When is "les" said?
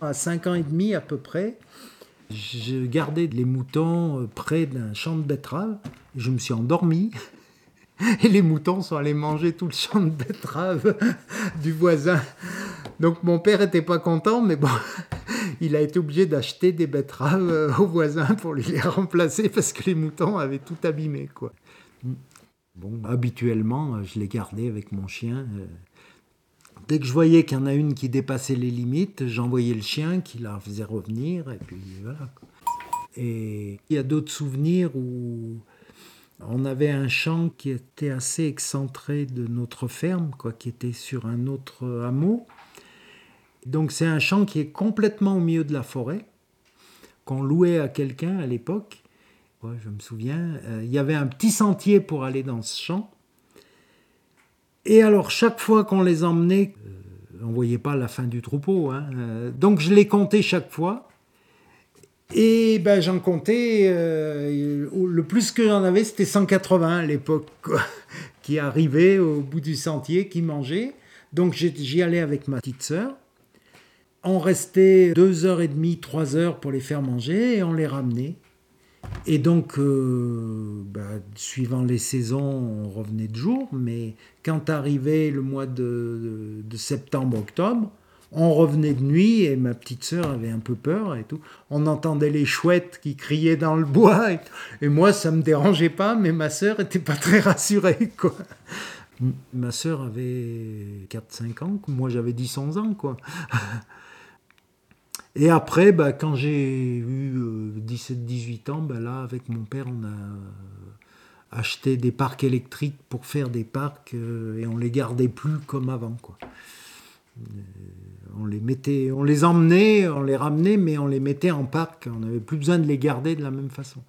3.28-3.46, 8.28-8.42, 18.54-18.80, 19.84-19.94, 24.20-24.28, 28.54-28.70, 56.02-56.22, 59.92-60.06, 76.72-76.80, 77.72-77.86, 81.82-81.98, 92.30-92.44, 114.76-114.90, 118.46-118.60, 119.22-119.44, 120.22-120.36, 121.06-121.20, 122.86-122.98